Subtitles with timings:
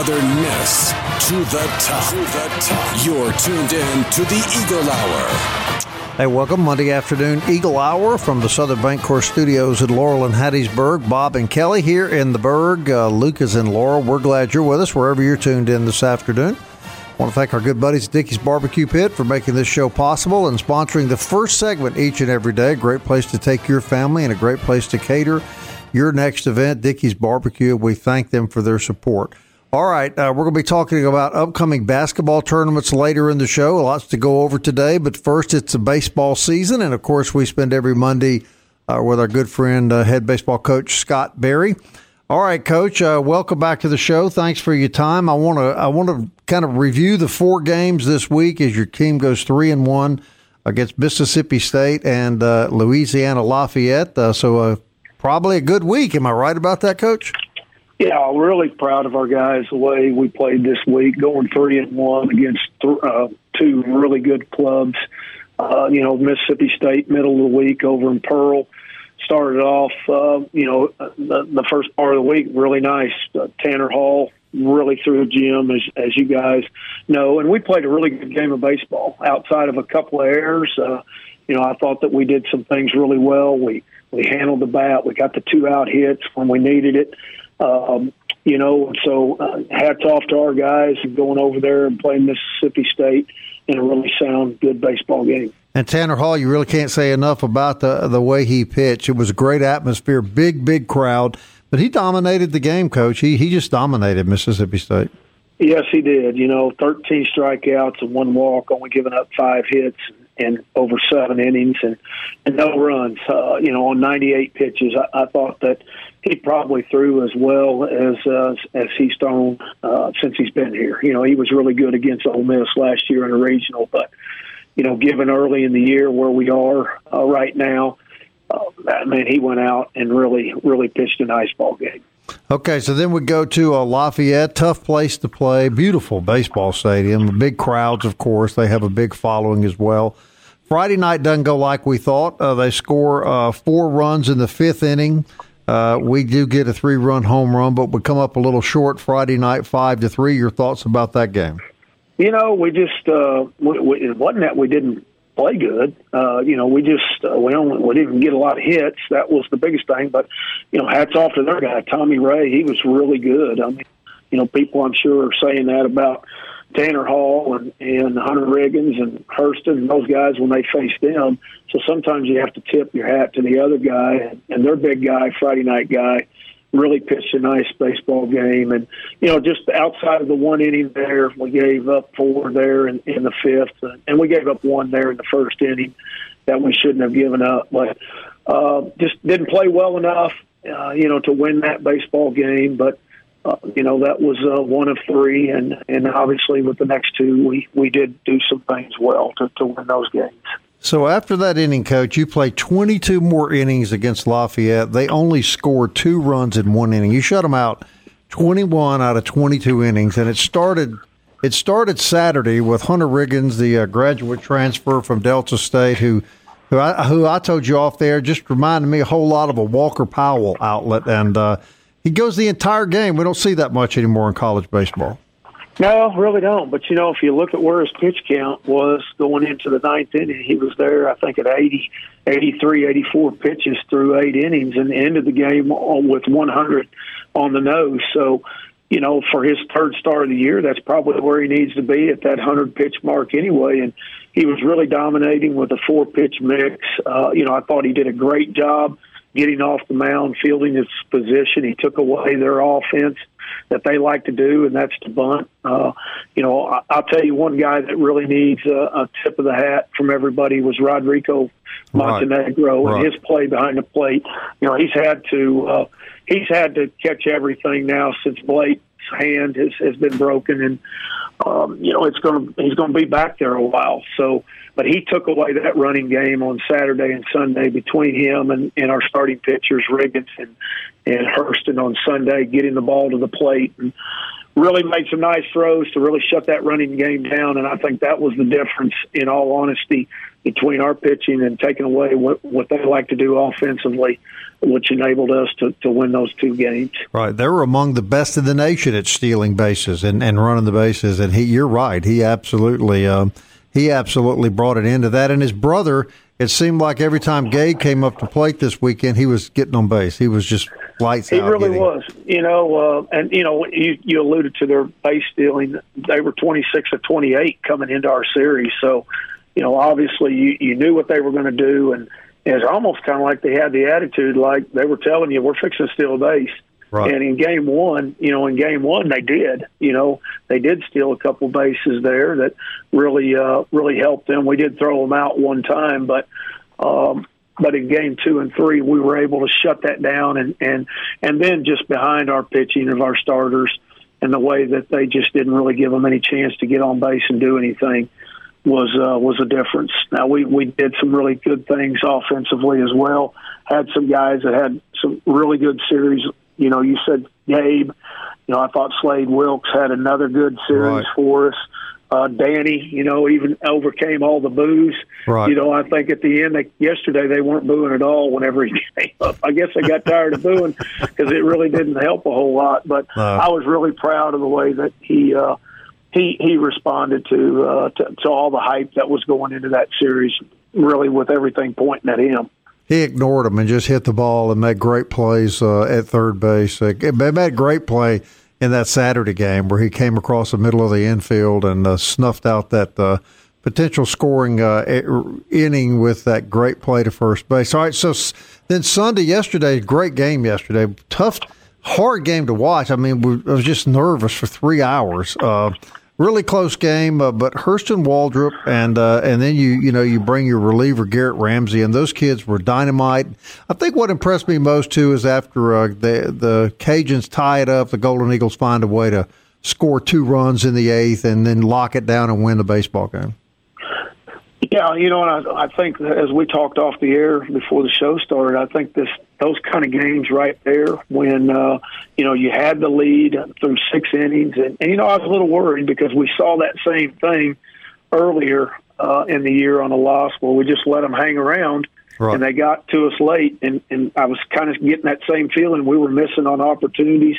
[0.00, 2.08] To the top.
[2.08, 3.04] To the top.
[3.04, 6.16] You're tuned in to the Eagle Hour.
[6.16, 10.32] Hey, welcome Monday afternoon Eagle Hour from the Southern Bank Bancorp Studios in Laurel and
[10.32, 11.06] Hattiesburg.
[11.06, 12.88] Bob and Kelly here in the Berg.
[12.88, 14.00] Uh, Luke is in Laurel.
[14.00, 16.56] We're glad you're with us wherever you're tuned in this afternoon.
[16.56, 19.90] I want to thank our good buddies at Dickey's Barbecue Pit for making this show
[19.90, 22.74] possible and sponsoring the first segment each and every day.
[22.74, 25.42] Great place to take your family and a great place to cater
[25.92, 27.76] your next event, Dickey's Barbecue.
[27.76, 29.34] We thank them for their support.
[29.72, 33.46] All right, uh, we're going to be talking about upcoming basketball tournaments later in the
[33.46, 33.76] show.
[33.76, 37.46] Lots to go over today, but first it's a baseball season, and of course we
[37.46, 38.42] spend every Monday
[38.88, 41.76] uh, with our good friend, uh, head baseball coach Scott Berry.
[42.28, 44.28] All right, Coach, uh, welcome back to the show.
[44.28, 45.28] Thanks for your time.
[45.28, 48.74] I want to I want to kind of review the four games this week as
[48.74, 50.20] your team goes three and one
[50.66, 54.18] against Mississippi State and uh, Louisiana Lafayette.
[54.18, 54.82] Uh, so
[55.18, 56.16] probably a good week.
[56.16, 57.32] Am I right about that, Coach?
[58.00, 61.92] Yeah, really proud of our guys the way we played this week, going three and
[61.92, 64.94] one against th- uh, two really good clubs.
[65.58, 68.68] Uh, you know, Mississippi State middle of the week over in Pearl
[69.22, 69.92] started off.
[70.08, 73.12] Uh, you know, the, the first part of the week really nice.
[73.38, 76.62] Uh, Tanner Hall really threw a gym, as as you guys
[77.06, 80.26] know, and we played a really good game of baseball outside of a couple of
[80.26, 80.72] errors.
[80.78, 81.02] Uh,
[81.46, 83.58] you know, I thought that we did some things really well.
[83.58, 85.04] We we handled the bat.
[85.04, 87.12] We got the two out hits when we needed it.
[87.60, 88.12] Um,
[88.44, 92.88] you know, so uh, hats off to our guys going over there and playing Mississippi
[92.90, 93.28] State
[93.68, 95.52] in a really sound, good baseball game.
[95.74, 99.08] And Tanner Hall, you really can't say enough about the the way he pitched.
[99.08, 101.36] It was a great atmosphere, big, big crowd,
[101.70, 103.20] but he dominated the game, Coach.
[103.20, 105.10] He he just dominated Mississippi State.
[105.58, 106.38] Yes, he did.
[106.38, 109.98] You know, 13 strikeouts and one walk, only giving up five hits
[110.38, 111.98] and over seven innings and,
[112.46, 113.18] and no runs.
[113.28, 115.82] Uh, you know, on 98 pitches, I, I thought that
[116.22, 121.00] he probably threw as well as uh, as he's thrown uh, since he's been here.
[121.02, 124.10] You know, he was really good against Ole Miss last year in a regional, but
[124.76, 127.98] you know, given early in the year where we are uh, right now,
[128.50, 128.64] uh,
[129.06, 132.02] man, he went out and really, really pitched a nice ball game.
[132.50, 137.38] Okay, so then we go to uh, Lafayette, tough place to play, beautiful baseball stadium,
[137.38, 138.54] big crowds, of course.
[138.54, 140.16] They have a big following as well.
[140.64, 142.40] Friday night doesn't go like we thought.
[142.40, 145.24] Uh, they score uh, four runs in the fifth inning.
[145.68, 148.98] Uh, we do get a three-run home run, but we come up a little short
[148.98, 150.36] Friday night, five to three.
[150.36, 151.60] Your thoughts about that game?
[152.18, 155.06] You know, we just uh, we, we, it wasn't that we didn't
[155.36, 155.96] play good.
[156.12, 158.98] Uh, you know, we just uh, we only we didn't get a lot of hits.
[159.10, 160.10] That was the biggest thing.
[160.10, 160.28] But
[160.70, 162.50] you know, hats off to their guy, Tommy Ray.
[162.50, 163.60] He was really good.
[163.60, 163.84] I mean,
[164.30, 166.24] you know, people I'm sure are saying that about
[166.74, 171.38] Tanner Hall and, and Hunter Riggins and Hurston and those guys when they face them.
[171.70, 175.04] So sometimes you have to tip your hat to the other guy and their big
[175.04, 176.26] guy, Friday night guy,
[176.72, 178.70] really pitched a nice baseball game.
[178.70, 178.86] And,
[179.20, 183.02] you know, just outside of the one inning there, we gave up four there in,
[183.06, 185.94] in the fifth, and we gave up one there in the first inning
[186.46, 187.68] that we shouldn't have given up.
[187.72, 187.98] But
[188.46, 190.32] uh, just didn't play well enough,
[190.64, 192.76] uh, you know, to win that baseball game.
[192.76, 193.00] But,
[193.44, 197.16] uh, you know that was uh, one of three, and and obviously with the next
[197.16, 200.34] two, we we did do some things well to to win those games.
[200.82, 204.92] So after that inning, coach, you played 22 more innings against Lafayette.
[204.92, 207.12] They only scored two runs in one inning.
[207.12, 207.84] You shut them out
[208.30, 210.98] 21 out of 22 innings, and it started.
[211.42, 216.22] It started Saturday with Hunter Riggins, the uh, graduate transfer from Delta State, who
[216.68, 219.58] who I, who I told you off there just reminded me a whole lot of
[219.58, 221.56] a Walker Powell outlet, and uh,
[222.02, 223.16] he goes the entire game.
[223.16, 225.18] We don't see that much anymore in college baseball.
[225.80, 226.70] No, really don't.
[226.70, 229.78] But you know, if you look at where his pitch count was going into the
[229.78, 231.08] ninth inning, he was there.
[231.08, 231.90] I think at 80,
[232.26, 236.88] 83, 84 pitches through eight innings, and ended the game with 100
[237.34, 238.00] on the nose.
[238.12, 238.42] So,
[238.90, 241.82] you know, for his third start of the year, that's probably where he needs to
[241.82, 243.78] be at that 100 pitch mark anyway.
[243.78, 243.94] And
[244.32, 246.76] he was really dominating with a four pitch mix.
[247.06, 248.98] Uh, you know, I thought he did a great job
[249.34, 251.64] getting off the mound, fielding his position.
[251.64, 253.16] He took away their offense
[253.68, 255.48] that they like to do, and that's to bunt.
[255.64, 255.92] Uh,
[256.34, 259.44] you know, I, I'll tell you one guy that really needs a, a tip of
[259.44, 261.50] the hat from everybody was Rodrigo
[261.92, 263.04] Montenegro Right.
[263.04, 264.24] and his play behind the plate.
[264.60, 265.84] You know, he's had to uh,
[266.26, 268.82] he's had to catch everything now since Blake's
[269.18, 270.78] hand has, has been broken, and
[271.44, 274.02] um, you know it's going to he's going to be back there a while.
[274.16, 274.44] So,
[274.74, 278.90] but he took away that running game on Saturday and Sunday between him and, and
[278.90, 280.56] our starting pitchers Riggins and
[281.06, 283.92] and Hurston on Sunday, getting the ball to the plate and
[284.56, 287.56] really made some nice throws to really shut that running game down.
[287.56, 290.08] And I think that was the difference, in all honesty,
[290.42, 294.20] between our pitching and taking away what, what they like to do offensively,
[294.60, 296.92] which enabled us to, to win those two games.
[297.12, 300.64] Right, they were among the best in the nation at stealing bases and, and running
[300.64, 301.20] the bases.
[301.20, 303.32] And he, you're right, he absolutely, um,
[303.72, 305.30] he absolutely brought it into that.
[305.30, 306.08] And his brother,
[306.38, 309.74] it seemed like every time Gabe came up to plate this weekend, he was getting
[309.74, 310.18] on base.
[310.18, 310.68] He was just
[311.00, 311.50] lights He out.
[311.50, 315.22] really getting- was, you know, uh, and you know, you, you alluded to their base
[315.32, 315.76] stealing.
[315.96, 319.06] They were 26 of 28 coming into our series, so
[319.56, 322.08] you know, obviously, you, you knew what they were going to do, and
[322.46, 325.54] it's almost kind of like they had the attitude like they were telling you, "We're
[325.54, 326.50] fixing to steal a base."
[326.90, 327.12] Right.
[327.12, 329.64] And in game one, you know, in game one they did.
[329.78, 332.54] You know, they did steal a couple bases there that
[332.92, 334.44] really, uh, really helped them.
[334.44, 336.28] We did throw them out one time, but
[336.78, 337.26] um,
[337.58, 340.86] but in game two and three, we were able to shut that down, and and
[341.22, 343.70] and then just behind our pitching of our starters
[344.22, 347.00] and the way that they just didn't really give them any chance to get on
[347.00, 348.08] base and do anything
[348.64, 349.92] was uh, was a difference.
[350.12, 353.34] Now we we did some really good things offensively as well.
[353.64, 356.22] Had some guys that had some really good series.
[356.60, 357.90] You know, you said Gabe.
[358.46, 361.06] You know, I thought Slade Wilks had another good series Right.
[361.16, 361.54] for us.
[362.12, 364.96] Uh, Danny, you know, even overcame all the boos.
[365.28, 365.48] Right.
[365.48, 368.64] You know, I think at the end, they, yesterday they weren't booing at all whenever
[368.64, 369.36] he came up.
[369.44, 372.86] I guess they got tired of booing because it really didn't help a whole lot.
[372.86, 373.22] But No.
[373.22, 375.54] I was really proud of the way that he uh,
[376.12, 379.88] he he responded to, uh, to to all the hype that was going into that
[380.00, 380.32] series.
[380.72, 382.48] Really, with everything pointing at him.
[382.90, 386.40] He ignored him and just hit the ball and made great plays uh, at third
[386.40, 386.82] base.
[386.82, 388.20] Uh, He made great play
[388.60, 391.96] in that Saturday game where he came across the middle of the infield and uh,
[391.96, 393.18] snuffed out that uh,
[393.62, 394.82] potential scoring uh,
[395.52, 397.72] inning with that great play to first base.
[397.74, 398.12] All right, so
[398.66, 400.92] then Sunday, yesterday, great game yesterday.
[401.10, 401.38] Tough,
[401.82, 402.90] hard game to watch.
[402.90, 405.36] I mean, I was just nervous for three hours.
[406.20, 410.20] Really close game, uh, but Hurston Waldrop and uh, and then you you know you
[410.20, 413.26] bring your reliever Garrett Ramsey, and those kids were dynamite.
[413.70, 417.70] I think what impressed me most too is after uh, the the Cajuns tie it
[417.70, 419.26] up, the Golden Eagles find a way to
[419.62, 423.06] score two runs in the eighth and then lock it down and win the baseball
[423.06, 423.34] game.
[424.70, 427.90] Yeah, you know, and I, I think as we talked off the air before the
[427.90, 429.08] show started, I think this
[429.40, 431.80] those kind of games right there when uh,
[432.16, 435.26] you know you had the lead through six innings, and, and you know I was
[435.26, 437.56] a little worried because we saw that same thing
[438.12, 441.88] earlier uh, in the year on a loss where we just let them hang around.
[442.20, 442.34] Right.
[442.34, 445.48] And they got to us late, and, and I was kind of getting that same
[445.48, 445.86] feeling.
[445.86, 447.38] We were missing on opportunities.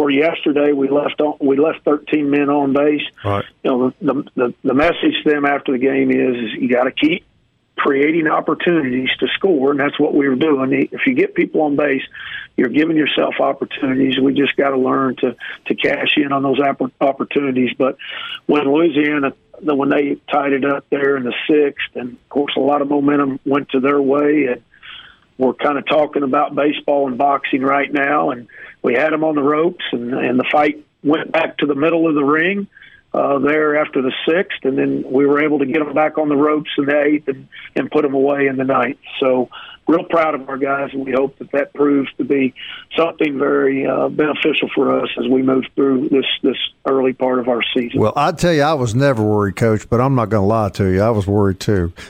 [0.00, 3.44] Where yesterday we left on, we left 13 men on base Right.
[3.62, 6.84] you know the the the message to them after the game is, is you got
[6.84, 7.26] to keep
[7.76, 10.88] creating opportunities to score, and that's what we were doing.
[10.90, 12.02] If you get people on base,
[12.56, 14.18] you're giving yourself opportunities.
[14.18, 15.36] We just got to learn to
[15.66, 16.60] to cash in on those
[17.02, 17.72] opportunities.
[17.76, 17.98] But
[18.46, 22.54] when Louisiana, the- when they tied it up there in the sixth, and of course
[22.56, 24.62] a lot of momentum went to their way, and
[25.36, 28.46] we're kind of talking about baseball and boxing right now, and
[28.82, 32.08] we had them on the ropes, and, and the fight went back to the middle
[32.08, 32.68] of the ring
[33.12, 36.28] uh, there after the sixth, and then we were able to get them back on
[36.28, 38.98] the ropes in the eighth and, and put them away in the ninth.
[39.18, 39.48] So,
[39.88, 42.54] real proud of our guys, and we hope that that proves to be
[42.96, 46.56] something very uh, beneficial for us as we move through this this
[46.86, 48.00] early part of our season.
[48.00, 50.68] Well, I'd tell you, I was never worried, Coach, but I'm not going to lie
[50.70, 51.02] to you.
[51.02, 51.92] I was worried too.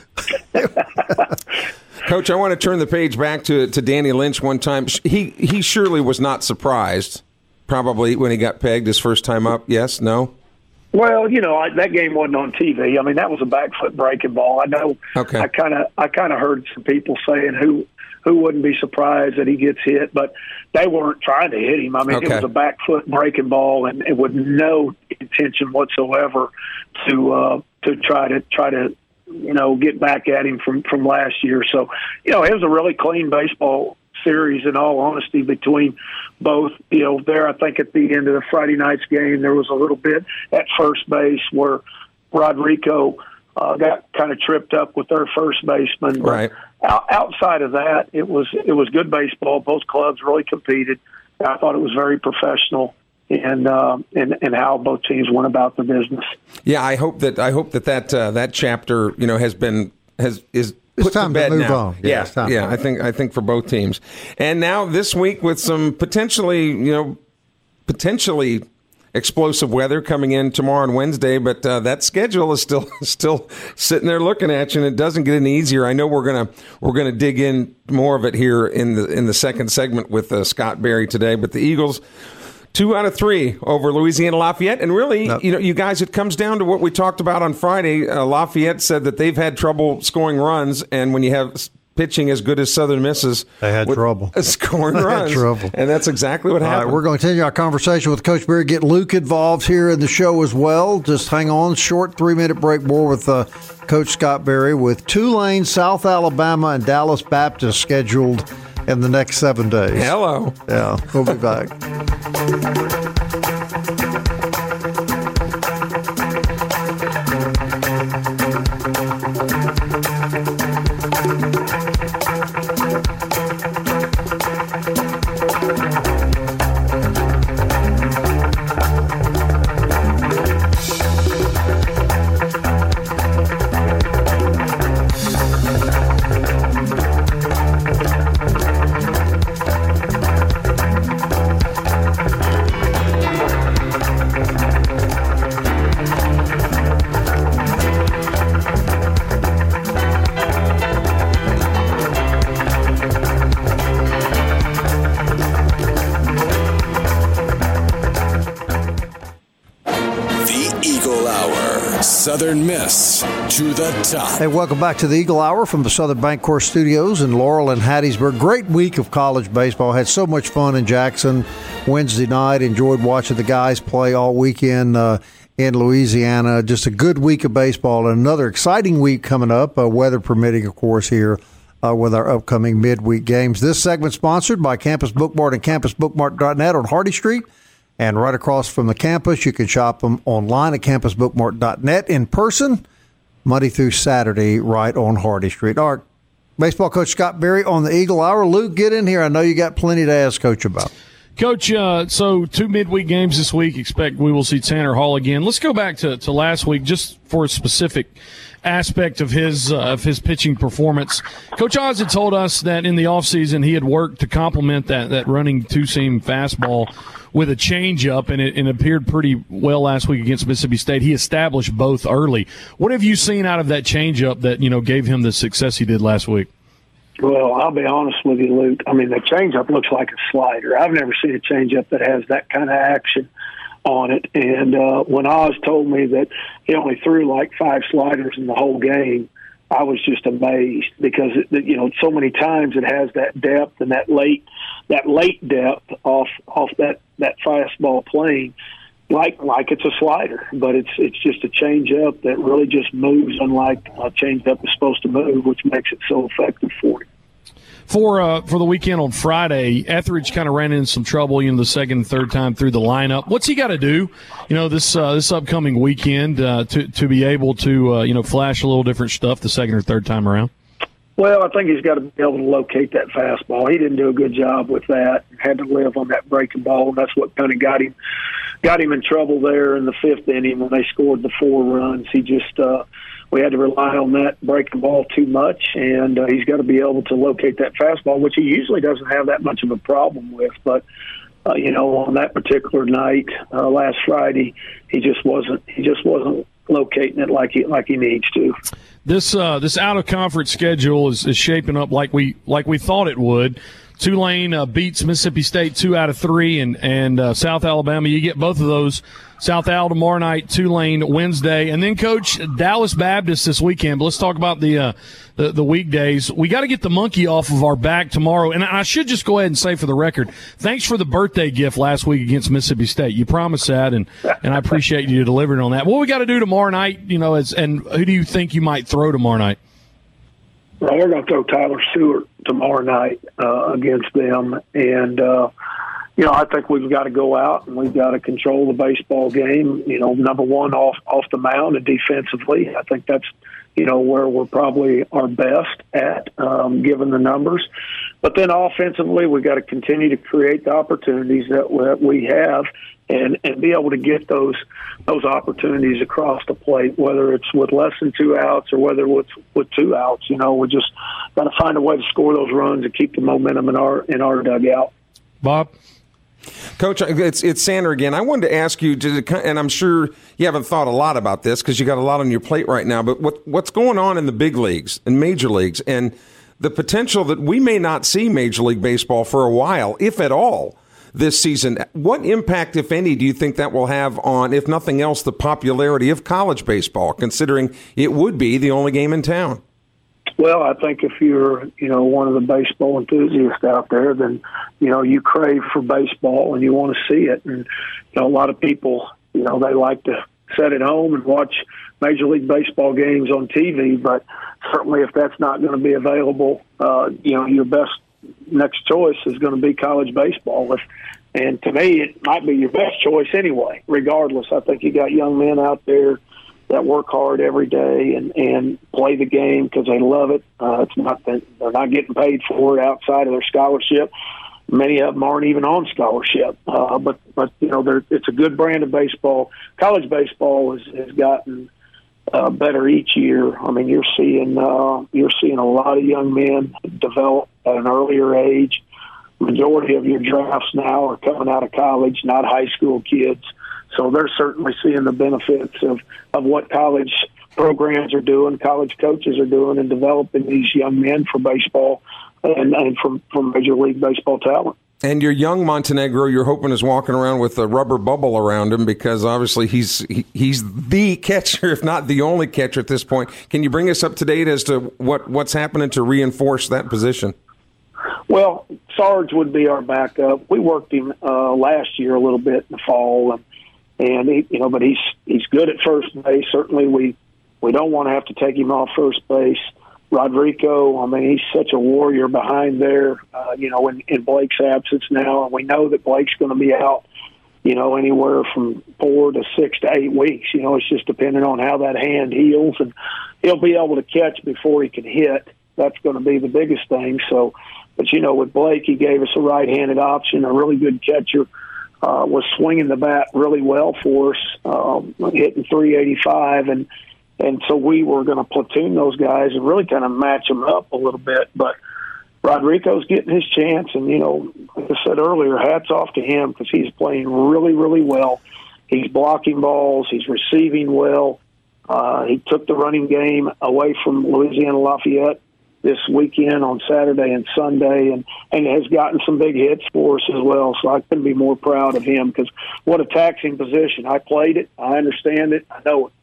[2.07, 4.87] Coach, I want to turn the page back to, to Danny Lynch one time.
[5.03, 7.21] He he surely was not surprised,
[7.67, 9.63] probably when he got pegged his first time up.
[9.67, 10.33] Yes, no.
[10.93, 12.99] Well, you know I, that game wasn't on TV.
[12.99, 14.61] I mean, that was a back foot breaking ball.
[14.61, 14.97] I know.
[15.15, 15.39] Okay.
[15.39, 17.87] I kind of I kind of heard some people saying who
[18.23, 20.33] who wouldn't be surprised that he gets hit, but
[20.73, 21.95] they weren't trying to hit him.
[21.95, 22.27] I mean, Okay.
[22.27, 26.49] it was a back foot breaking ball, and, and with no intention whatsoever
[27.07, 28.95] to uh, to try to try to
[29.33, 31.63] you know get back at him from from last year.
[31.71, 31.89] So
[32.23, 35.97] you know, it was a really clean baseball series in all honesty between
[36.39, 39.55] both you know there i think at the end of the friday night's game there
[39.55, 41.79] was a little bit at first base where
[42.31, 43.17] rodrigo
[43.57, 46.51] uh, got kind of tripped up with their first baseman Right.
[46.83, 49.59] outside of that, it was it was good baseball.
[49.59, 50.99] Both clubs really competed.
[51.39, 52.93] I thought it was very professional
[53.31, 56.25] and uh, and and how both teams went about the business.
[56.63, 59.91] Yeah, I hope that I hope that that uh, that chapter you know has been
[60.19, 61.75] has is it's put time to bed to move now.
[61.75, 61.95] on.
[62.03, 62.69] Yeah, Yeah, it's yeah.
[62.69, 64.01] I think I think for both teams.
[64.37, 67.17] And now this week with some potentially you know
[67.85, 68.63] potentially
[69.13, 74.07] explosive weather coming in tomorrow and Wednesday, but uh, that schedule is still still sitting
[74.07, 75.85] there looking at you, and it doesn't get any easier.
[75.85, 79.25] I know we're gonna we're gonna dig in more of it here in the in
[79.25, 82.01] the second segment with uh, Scott Berry today, but the Eagles.
[82.73, 86.37] Two out of three over Louisiana Lafayette, and really, you know, you guys, it comes
[86.37, 88.07] down to what we talked about on Friday.
[88.07, 91.53] Uh, Lafayette said that they've had trouble scoring runs, and when you have
[91.97, 94.31] pitching as good as Southern Misses, They had trouble.
[94.41, 95.69] scoring They had runs, trouble.
[95.73, 96.93] and that's exactly what All right, happened.
[96.93, 98.63] we're going to continue our conversation with Coach Berry.
[98.63, 101.01] Get Luke involved here in the show as well.
[101.01, 101.75] Just hang on.
[101.75, 103.43] Short three minute break more with uh,
[103.87, 108.49] Coach Scott Berry with Tulane, South Alabama, and Dallas Baptist scheduled
[108.91, 110.03] in the next seven days.
[110.03, 110.53] Hello.
[110.67, 111.69] Yeah, we'll be back.
[162.41, 163.21] Southern Miss
[163.55, 164.39] to the top.
[164.39, 167.79] Hey, welcome back to the Eagle Hour from the Southern Bancorp Studios in Laurel and
[167.79, 168.39] Hattiesburg.
[168.39, 169.91] Great week of college baseball.
[169.91, 171.45] Had so much fun in Jackson
[171.85, 172.63] Wednesday night.
[172.63, 175.19] Enjoyed watching the guys play all weekend uh,
[175.59, 176.63] in Louisiana.
[176.63, 180.65] Just a good week of baseball and another exciting week coming up, uh, weather permitting,
[180.65, 181.39] of course, here.
[181.83, 183.59] Uh, with our upcoming midweek games.
[183.59, 187.43] This segment sponsored by Campus Bookmart and CampusBookmart.net on Hardy Street.
[188.01, 192.83] And right across from the campus, you can shop them online at CampusBookmart.net in person.
[193.43, 195.77] Monday through Saturday, right on Hardy Street.
[195.77, 195.99] Right,
[196.57, 198.47] baseball coach Scott Berry on the Eagle Hour.
[198.47, 199.21] Luke, get in here.
[199.21, 200.91] I know you got plenty to ask Coach about.
[201.37, 203.77] Coach, uh, so two midweek games this week.
[203.77, 205.43] Expect we will see Tanner Hall again.
[205.43, 208.07] Let's go back to, to last week just for a specific
[208.63, 211.21] aspect of his uh, of his pitching performance.
[211.57, 215.09] Coach Oz had told us that in the offseason he had worked to complement that,
[215.09, 216.93] that running two seam fastball
[217.33, 221.01] with a changeup, and it, and it appeared pretty well last week against Mississippi State.
[221.01, 222.47] He established both early.
[222.77, 225.77] What have you seen out of that changeup that you know gave him the success
[225.77, 226.47] he did last week?
[227.19, 228.81] Well, I'll be honest with you, Luke.
[228.87, 230.77] I mean, the changeup looks like a slider.
[230.77, 233.29] I've never seen a changeup that has that kind of action
[233.83, 234.25] on it.
[234.33, 236.27] And uh, when Oz told me that
[236.63, 239.29] he only threw like five sliders in the whole game,
[239.69, 243.79] I was just amazed because it, you know so many times it has that depth
[243.79, 244.45] and that late
[244.89, 248.53] that late depth off off that that fastball plane
[249.09, 252.93] like like it's a slider, but it's it's just a change up that really just
[252.93, 257.01] moves unlike a change up is supposed to move, which makes it so effective for
[257.01, 257.10] you.
[257.85, 261.51] For uh, for the weekend on Friday, Ethridge kind of ran into some trouble, you
[261.51, 263.27] know, the second third time through the lineup.
[263.27, 264.09] What's he got to do,
[264.47, 268.13] you know, this uh, this upcoming weekend uh, to to be able to uh, you
[268.13, 270.49] know flash a little different stuff the second or third time around?
[271.17, 273.69] Well, I think he's got to be able to locate that fastball.
[273.69, 275.25] He didn't do a good job with that.
[275.37, 277.93] Had to live on that breaking ball, and that's what kind of got him
[278.61, 282.07] got him in trouble there in the fifth inning when they scored the four runs.
[282.11, 282.85] He just uh,
[283.31, 286.63] we had to rely on that breaking ball too much, and uh, he's got to
[286.63, 289.77] be able to locate that fastball, which he usually doesn't have that much of a
[289.77, 290.51] problem with.
[290.63, 290.83] But
[291.45, 294.53] uh, you know, on that particular night uh, last Friday,
[294.89, 298.53] he just wasn't he just wasn't locating it like he like he needs to.
[299.05, 302.77] This uh, this out of conference schedule is, is shaping up like we like we
[302.77, 303.59] thought it would.
[304.01, 308.09] Tulane uh, beats Mississippi State two out of three, and and uh, South Alabama.
[308.09, 309.03] You get both of those.
[309.39, 313.97] South Al tomorrow night, Tulane Wednesday, and then Coach Dallas Baptist this weekend.
[313.97, 314.93] But let's talk about the uh,
[315.35, 316.31] the, the weekdays.
[316.31, 318.51] We got to get the monkey off of our back tomorrow.
[318.51, 320.29] And I should just go ahead and say for the record,
[320.59, 323.15] thanks for the birthday gift last week against Mississippi State.
[323.15, 324.07] You promised that, and
[324.43, 325.87] and I appreciate you delivering on that.
[325.87, 328.53] What we got to do tomorrow night, you know, is and who do you think
[328.53, 329.57] you might throw tomorrow night?
[330.81, 335.51] Well, we're going to throw Tyler Stewart tomorrow night uh, against them, and uh,
[336.17, 338.73] you know I think we've got to go out and we've got to control the
[338.73, 339.83] baseball game.
[339.85, 342.75] You know, number one off off the mound and defensively.
[342.75, 343.27] I think that's
[343.75, 347.67] you know, where we're probably our best at, um, given the numbers.
[348.21, 352.65] But then offensively, we've got to continue to create the opportunities that we have
[353.09, 354.55] and, and be able to get those
[355.05, 359.31] those opportunities across the plate, whether it's with less than two outs or whether it's
[359.55, 360.29] with two outs.
[360.29, 360.91] You know, we just
[361.35, 364.03] got to find a way to score those runs and keep the momentum in our
[364.03, 364.93] in our dugout.
[365.41, 365.69] Bob.
[366.79, 368.13] Coach, uh, it's it's Sander again.
[368.13, 368.93] I wanted to ask you,
[369.43, 372.19] and I'm sure you haven't thought a lot about this because you got a lot
[372.19, 373.03] on your plate right now.
[373.03, 376.17] But what what's going on in the big leagues and major leagues, and
[376.61, 380.31] the potential that we may not see Major League Baseball for a while, if at
[380.31, 380.77] all,
[381.13, 381.79] this season.
[381.93, 385.33] What impact, if any, do you think that will have on, if nothing else, the
[385.33, 389.63] popularity of college baseball, considering it would be the only game in town?
[390.37, 394.41] Well, I think if you're, you know, one of the baseball enthusiasts out there, then,
[394.79, 397.43] you know, you crave for baseball and you want to see it.
[397.43, 397.65] And,
[398.13, 400.25] you know, a lot of people, you know, they like to
[400.57, 401.53] sit at home and watch
[402.01, 404.01] Major League Baseball games on TV.
[404.01, 404.25] But
[404.73, 407.91] certainly, if that's not going to be available, uh, you know, your best
[408.47, 410.73] next choice is going to be college baseball.
[410.73, 410.79] If,
[411.33, 413.83] and to me, it might be your best choice anyway.
[413.87, 416.19] Regardless, I think you got young men out there
[416.71, 420.43] that work hard every day and and play the game because they love it.
[420.59, 424.11] Uh, it's not that they're not getting paid for it outside of their scholarship.
[424.71, 428.55] Many of them aren't even on scholarship, uh, but but you know it's a good
[428.55, 429.51] brand of baseball.
[429.77, 431.69] College baseball has, has gotten
[432.33, 433.57] uh, better each year.
[433.57, 437.87] I mean, you're seeing uh, you're seeing a lot of young men develop at an
[437.87, 438.81] earlier age.
[439.39, 443.43] Majority of your drafts now are coming out of college, not high school kids.
[443.97, 445.99] So they're certainly seeing the benefits of,
[446.33, 447.13] of what college
[447.57, 452.01] programs are doing, college coaches are doing, and developing these young men for baseball
[452.43, 454.77] and, and from, from Major League Baseball talent.
[455.03, 458.85] And your young Montenegro, you're hoping is walking around with a rubber bubble around him
[458.85, 463.29] because obviously he's he, he's the catcher, if not the only catcher at this point.
[463.49, 466.87] Can you bring us up to date as to what what's happening to reinforce that
[466.87, 467.33] position?
[468.27, 470.49] Well, Sarge would be our backup.
[470.49, 473.43] We worked him uh, last year a little bit in the fall, and
[473.99, 476.45] and he, you know, but he's he's good at first base.
[476.51, 477.15] Certainly, we
[477.59, 479.57] we don't want to have to take him off first base.
[480.11, 483.21] Rodrigo, I mean, he's such a warrior behind there.
[483.33, 486.55] Uh, you know, in, in Blake's absence now, and we know that Blake's going to
[486.55, 487.05] be out.
[487.63, 490.47] You know, anywhere from four to six to eight weeks.
[490.51, 492.91] You know, it's just depending on how that hand heals, and
[493.43, 495.47] he'll be able to catch before he can hit.
[495.75, 497.19] That's going to be the biggest thing.
[497.29, 497.53] So,
[497.95, 501.47] but you know, with Blake, he gave us a right-handed option, a really good catcher
[502.01, 506.87] uh, was swinging the bat really well for us, um, hitting 385, and
[507.41, 510.63] and so we were going to platoon those guys and really kind of match them
[510.63, 511.49] up a little bit.
[511.55, 511.75] But
[512.43, 516.51] Rodrigo's getting his chance, and you know, like I said earlier, hats off to him
[516.51, 518.41] because he's playing really, really well.
[518.87, 521.39] He's blocking balls, he's receiving well.
[521.87, 525.41] Uh, he took the running game away from Louisiana Lafayette
[525.81, 530.29] this weekend on Saturday and Sunday, and and has gotten some big hits for us
[530.29, 530.75] as well.
[530.81, 532.49] So I couldn't be more proud of him because
[532.85, 534.05] what a taxing position.
[534.05, 536.13] I played it, I understand it, I know it.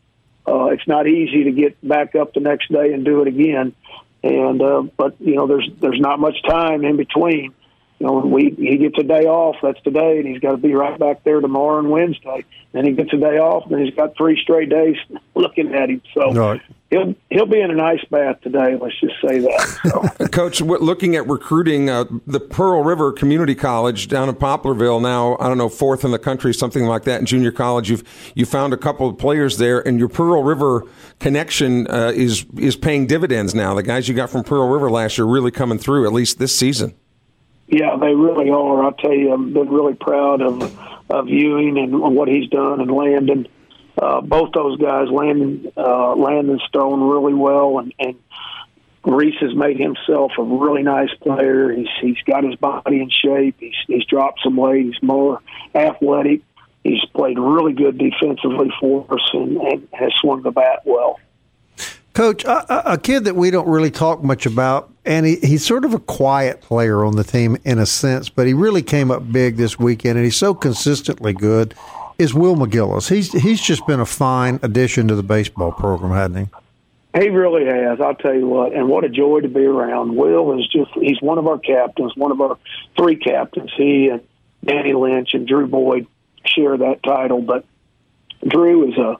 [0.49, 3.75] Uh, it's not easy to get back up the next day and do it again,
[4.23, 7.53] and uh, but you know there's there's not much time in between.
[7.99, 9.57] You know, we he gets a day off.
[9.63, 12.45] That's today, and he's got to be right back there tomorrow and Wednesday.
[12.73, 14.97] Then he gets a day off, and he's got three straight days
[15.35, 16.03] looking at him.
[16.15, 18.77] So right he'll he'll be in an ice bath today.
[18.81, 20.17] Let's just say that.
[20.19, 20.29] So.
[20.29, 25.49] Coach, looking at recruiting, uh, the Pearl River Community College down in Poplarville now, I
[25.49, 27.21] don't know, fourth in the country, something like that.
[27.21, 30.85] In junior college, you've you found a couple of players there, and your Pearl River
[31.19, 33.75] connection uh, is is paying dividends now.
[33.75, 36.57] The guys you got from Pearl River last year really coming through, at least this
[36.57, 36.95] season.
[37.69, 38.83] Yeah, they really are.
[38.83, 40.79] I'll tell you, I've been really proud of
[41.11, 43.49] of Ewing and what he's done and Landon
[44.01, 48.17] uh, both those guys, Landon, uh, Landon Stone, really well, and, and
[49.05, 51.73] Reese has made himself a really nice player.
[51.73, 53.57] He's he's got his body in shape.
[53.59, 54.87] He's he's dropped some weight.
[54.87, 55.41] He's more
[55.75, 56.43] athletic.
[56.85, 61.19] He's played really good defensively for us and, and has swung the bat well.
[62.13, 65.87] Coach, a, a, kid that we don't really talk much about, and he, he's sort
[65.87, 69.33] of a quiet player on the team in a sense, but he really came up
[69.33, 71.75] big this weekend, and he's so consistently good
[72.19, 73.09] is Will McGillis.
[73.09, 76.51] He's he's just been a fine addition to the baseball program, hasn't
[77.15, 77.21] he?
[77.21, 78.01] He really has.
[78.01, 80.15] I'll tell you what, and what a joy to be around.
[80.15, 82.59] Will is just he's one of our captains, one of our
[82.97, 83.73] three captains.
[83.77, 84.21] He and
[84.65, 86.07] Danny Lynch and Drew Boyd
[86.45, 87.65] share that title, but
[88.47, 89.17] Drew is a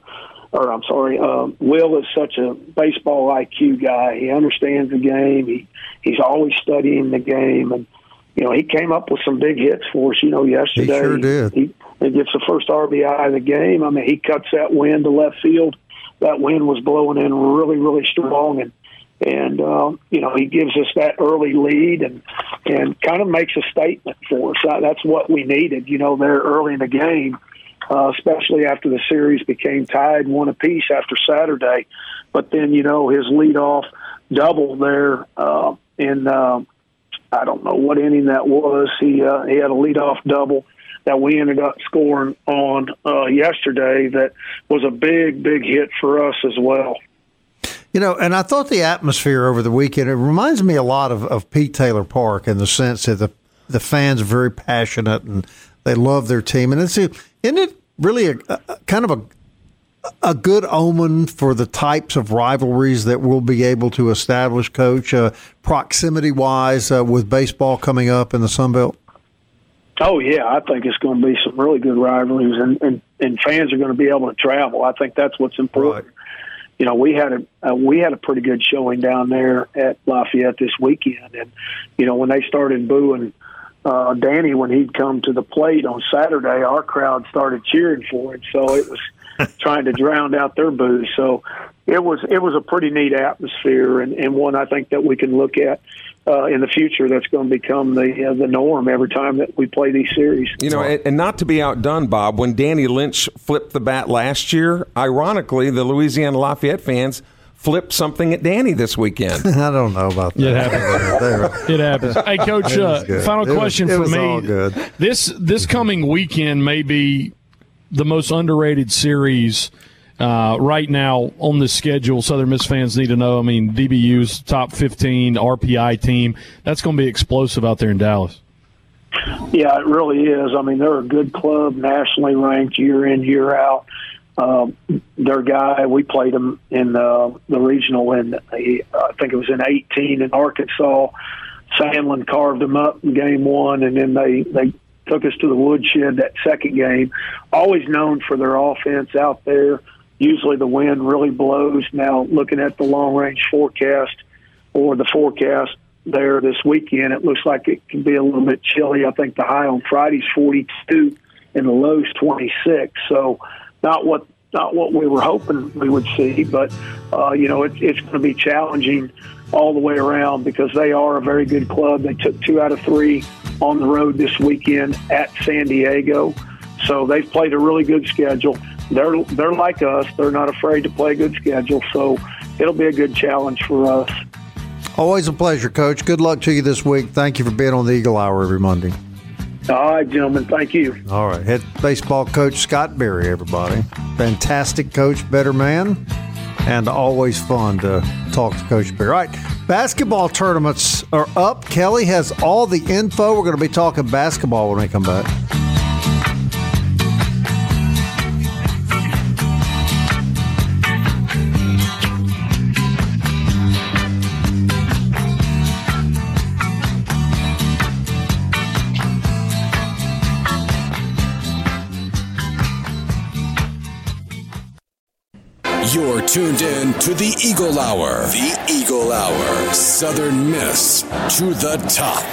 [0.51, 4.19] or I'm sorry, uh, Will is such a baseball IQ guy.
[4.19, 5.45] He understands the game.
[5.45, 5.67] He
[6.01, 7.85] he's always studying the game, and
[8.35, 10.23] you know he came up with some big hits for us.
[10.23, 11.53] You know, yesterday he sure did.
[11.53, 13.83] He, he gets the first RBI of the game.
[13.83, 15.75] I mean, he cuts that wind to left field
[16.19, 18.71] that wind was blowing in really, really strong, and
[19.21, 22.21] and uh, you know he gives us that early lead and
[22.65, 24.57] and kind of makes a statement for us.
[24.81, 27.37] That's what we needed, you know, there early in the game,
[27.89, 31.87] uh, especially after the series became tied one apiece after Saturday.
[32.31, 33.85] But then you know his leadoff
[34.31, 36.61] double there uh, in uh,
[37.31, 38.89] I don't know what inning that was.
[38.99, 40.65] He uh, he had a leadoff double
[41.05, 44.33] that we ended up scoring on uh, yesterday that
[44.69, 46.97] was a big, big hit for us as well.
[47.93, 51.11] You know, and I thought the atmosphere over the weekend, it reminds me a lot
[51.11, 53.31] of, of Pete Taylor Park in the sense that the,
[53.67, 55.47] the fans are very passionate and
[55.83, 56.71] they love their team.
[56.71, 59.21] And it's, isn't it really a, a kind of a,
[60.23, 65.13] a good omen for the types of rivalries that we'll be able to establish, Coach,
[65.13, 65.31] uh,
[65.61, 68.97] proximity wise, uh, with baseball coming up in the Sun Belt?
[70.01, 73.39] Oh yeah, I think it's going to be some really good rivalries, and and, and
[73.41, 74.83] fans are going to be able to travel.
[74.83, 76.05] I think that's what's important.
[76.05, 76.13] Right.
[76.77, 79.97] You know, we had a uh, we had a pretty good showing down there at
[80.05, 81.51] Lafayette this weekend, and
[81.97, 83.33] you know when they started booing
[83.85, 88.35] uh, Danny when he'd come to the plate on Saturday, our crowd started cheering for
[88.35, 88.41] him.
[88.51, 88.99] So it was
[89.59, 91.09] trying to drown out their boos.
[91.15, 91.43] So
[91.87, 95.15] it was it was a pretty neat atmosphere, and, and one I think that we
[95.15, 95.81] can look at
[96.27, 99.57] uh, in the future that's going to become the uh, the norm every time that
[99.57, 100.49] we play these series.
[100.61, 104.09] You know, and, and, not to be outdone, Bob, when Danny Lynch flipped the bat
[104.09, 107.23] last year, ironically, the Louisiana Lafayette fans
[107.59, 109.45] flipped something at Danny this weekend.
[109.47, 110.47] I don't know about that.
[110.47, 111.69] It happens.
[111.69, 112.15] it happens.
[112.15, 114.89] Hey, Coach, uh, final question was, for me.
[114.97, 117.33] This this coming weekend may be
[117.91, 119.71] the most underrated series
[120.19, 123.39] uh, right now on the schedule, Southern Miss fans need to know.
[123.39, 126.35] I mean, DBU's top 15 RPI team.
[126.63, 128.39] That's going to be explosive out there in Dallas.
[129.51, 130.51] Yeah, it really is.
[130.57, 133.85] I mean, they're a good club, nationally ranked year in, year out.
[134.41, 134.77] Um,
[135.17, 139.61] their guy, we played them in uh, the regional in, I think it was in
[139.61, 141.07] 18 in Arkansas.
[141.77, 144.73] Sandlin carved them up in game one, and then they, they
[145.07, 147.11] took us to the woodshed that second game.
[147.51, 149.81] Always known for their offense out there
[150.19, 151.85] usually the wind really blows.
[151.91, 154.15] Now, looking at the long range forecast
[154.73, 155.75] or the forecast
[156.05, 159.05] there this weekend, it looks like it can be a little bit chilly.
[159.05, 161.17] I think the high on Friday's 42
[161.55, 162.93] and the low's 26.
[163.07, 163.39] So,
[163.83, 166.73] not what not what we were hoping we would see, but
[167.13, 169.11] uh, you know it, it's going to be challenging
[169.51, 172.03] all the way around because they are a very good club.
[172.03, 173.23] They took two out of three
[173.61, 176.33] on the road this weekend at San Diego,
[176.85, 178.57] so they've played a really good schedule
[178.91, 180.07] they're they're like us.
[180.17, 182.17] They're not afraid to play a good schedule, so
[182.59, 184.09] it'll be a good challenge for us.
[184.97, 186.05] Always a pleasure, Coach.
[186.05, 187.09] Good luck to you this week.
[187.09, 188.91] Thank you for being on the Eagle Hour every Monday.
[189.69, 190.45] All right, gentlemen.
[190.45, 190.95] Thank you.
[191.11, 191.45] All right.
[191.45, 193.83] Head baseball coach Scott Berry, everybody.
[194.17, 196.05] Fantastic coach, better man,
[196.61, 198.01] and always fun to
[198.31, 199.11] talk to Coach Berry.
[199.11, 199.29] All right.
[199.67, 201.65] Basketball tournaments are up.
[201.65, 203.35] Kelly has all the info.
[203.35, 205.25] We're going to be talking basketball when we come back.
[225.99, 228.21] You're tuned in to the Eagle Hour.
[228.27, 229.73] The Eagle Hour.
[229.73, 232.23] Southern Miss to the top.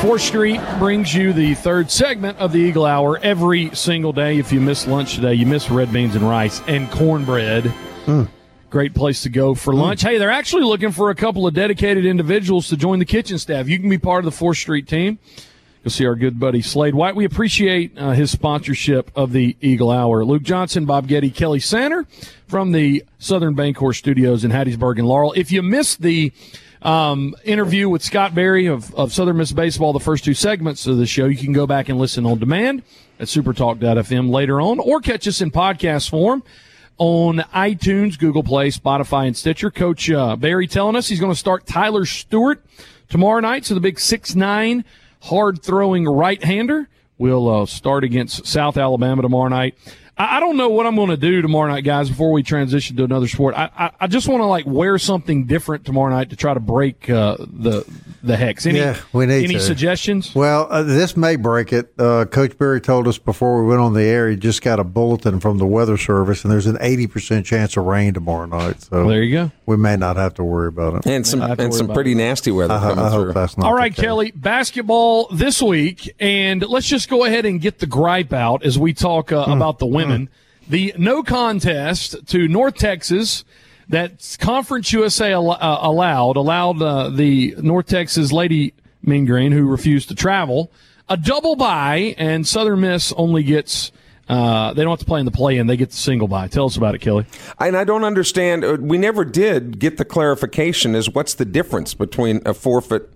[0.00, 4.38] 4th Street brings you the third segment of the Eagle Hour every single day.
[4.38, 7.72] If you miss lunch today, you miss red beans and rice and cornbread.
[8.06, 8.28] Mm.
[8.70, 10.00] Great place to go for lunch.
[10.00, 10.08] Mm.
[10.08, 13.68] Hey, they're actually looking for a couple of dedicated individuals to join the kitchen staff.
[13.68, 15.20] You can be part of the 4th Street team.
[15.82, 17.14] You'll see our good buddy Slade White.
[17.14, 20.24] We appreciate uh, his sponsorship of the Eagle Hour.
[20.24, 22.04] Luke Johnson, Bob Getty, Kelly Sander
[22.48, 25.32] from the Southern Bancorp Studios in Hattiesburg and Laurel.
[25.36, 26.32] If you missed the
[26.82, 30.96] um, interview with Scott Berry of, of Southern Miss Baseball, the first two segments of
[30.98, 32.82] the show, you can go back and listen on demand
[33.20, 36.42] at supertalk.fm later on or catch us in podcast form
[36.98, 39.70] on iTunes, Google Play, Spotify, and Stitcher.
[39.70, 42.64] Coach uh, Berry telling us he's going to start Tyler Stewart
[43.08, 43.64] tomorrow night.
[43.64, 44.84] So the big six nine
[45.20, 49.76] hard throwing right hander will uh, start against South Alabama tomorrow night.
[50.18, 52.08] I, I don't know what I'm going to do tomorrow night, guys.
[52.08, 55.46] Before we transition to another sport, I, I, I just want to like wear something
[55.46, 57.86] different tomorrow night to try to break uh, the
[58.22, 58.66] the hex.
[58.66, 59.60] Any, yeah, we need any to.
[59.60, 60.34] suggestions?
[60.34, 61.92] Well, uh, this may break it.
[61.98, 64.84] Uh, Coach Berry told us before we went on the air he just got a
[64.84, 68.82] bulletin from the weather service, and there's an 80% chance of rain tomorrow night.
[68.82, 69.52] So well, there you go.
[69.66, 71.06] We may not have to worry about it.
[71.06, 72.16] And some and some pretty it.
[72.16, 73.32] nasty weather I, coming I through.
[73.32, 77.78] that's not All right, Kelly, basketball this week, and let's just go ahead and get
[77.78, 79.56] the gripe out as we talk uh, mm.
[79.56, 80.07] about the women.
[80.68, 83.44] The no contest to North Texas
[83.88, 89.66] that Conference USA al- uh, allowed allowed uh, the North Texas Lady Mean Green who
[89.66, 90.70] refused to travel
[91.08, 93.92] a double bye, and Southern Miss only gets.
[94.28, 96.48] Uh, they don't have to play in the play-in; they get the single bye.
[96.48, 97.24] Tell us about it, Kelly.
[97.58, 98.62] And I don't understand.
[98.62, 103.10] uh, We never did get the clarification is what's the difference between a forfeit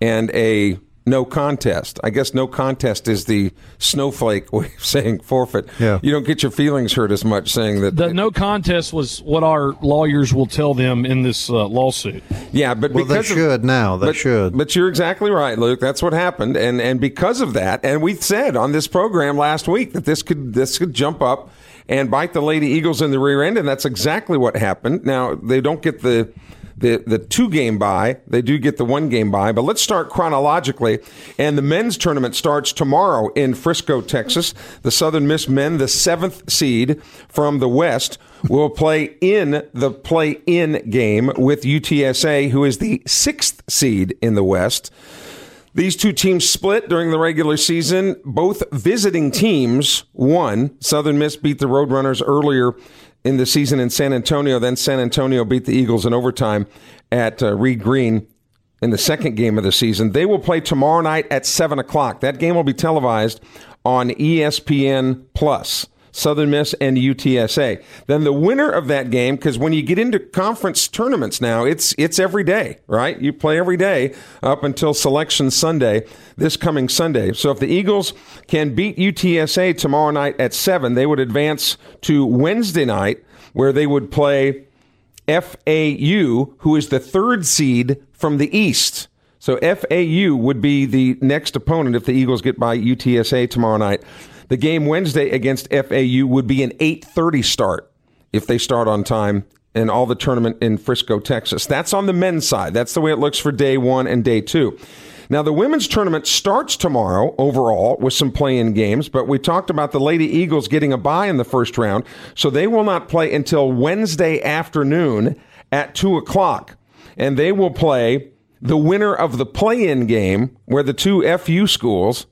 [0.00, 2.00] and a no contest.
[2.02, 5.68] I guess no contest is the snowflake way of saying forfeit.
[5.78, 6.00] Yeah.
[6.02, 7.96] You don't get your feelings hurt as much saying that.
[7.96, 12.22] The no contest was what our lawyers will tell them in this uh, lawsuit.
[12.52, 13.96] yeah, but Well, they because of- should now.
[13.96, 14.56] They but, should.
[14.58, 15.80] But you're exactly right, Luke.
[15.80, 19.68] That's what happened, and and because of that, and we said on this program last
[19.68, 21.50] week that this could this could jump up
[21.88, 25.04] and bite the Lady Eagles in the rear end, and that's exactly what happened.
[25.04, 26.32] Now they don't get the.
[26.78, 30.10] The, the two game bye, they do get the one game bye, but let's start
[30.10, 30.98] chronologically.
[31.38, 34.52] And the men's tournament starts tomorrow in Frisco, Texas.
[34.82, 40.42] The Southern Miss men, the seventh seed from the West, will play in the play
[40.46, 44.92] in game with UTSA, who is the sixth seed in the West.
[45.76, 48.16] These two teams split during the regular season.
[48.24, 50.74] Both visiting teams won.
[50.80, 52.72] Southern Miss beat the Roadrunners earlier
[53.26, 54.58] in the season in San Antonio.
[54.60, 56.66] Then San Antonio beat the Eagles in overtime
[57.10, 58.26] at uh, Reed Green
[58.80, 60.12] in the second game of the season.
[60.12, 62.20] They will play tomorrow night at 7 o'clock.
[62.20, 63.40] That game will be televised
[63.84, 65.88] on ESPN Plus.
[66.16, 67.82] Southern Miss and UTSA.
[68.06, 71.94] Then the winner of that game, because when you get into conference tournaments now, it's
[71.98, 73.20] it's every day, right?
[73.20, 77.34] You play every day up until Selection Sunday, this coming Sunday.
[77.34, 78.14] So if the Eagles
[78.46, 83.86] can beat UTSA tomorrow night at seven, they would advance to Wednesday night, where they
[83.86, 84.64] would play
[85.28, 89.08] FAU, who is the third seed from the East.
[89.38, 94.02] So FAU would be the next opponent if the Eagles get by UTSA tomorrow night.
[94.48, 97.90] The game Wednesday against FAU would be an 8:30 start
[98.32, 101.66] if they start on time and all the tournament in Frisco, Texas.
[101.66, 102.72] That's on the men's side.
[102.72, 104.78] That's the way it looks for day 1 and day 2.
[105.28, 109.70] Now, the women's tournament starts tomorrow overall with some play in games, but we talked
[109.70, 112.04] about the Lady Eagles getting a bye in the first round,
[112.36, 115.34] so they will not play until Wednesday afternoon
[115.72, 116.76] at 2 o'clock.
[117.16, 118.28] And they will play
[118.62, 122.26] the winner of the play in game, where the two FU schools,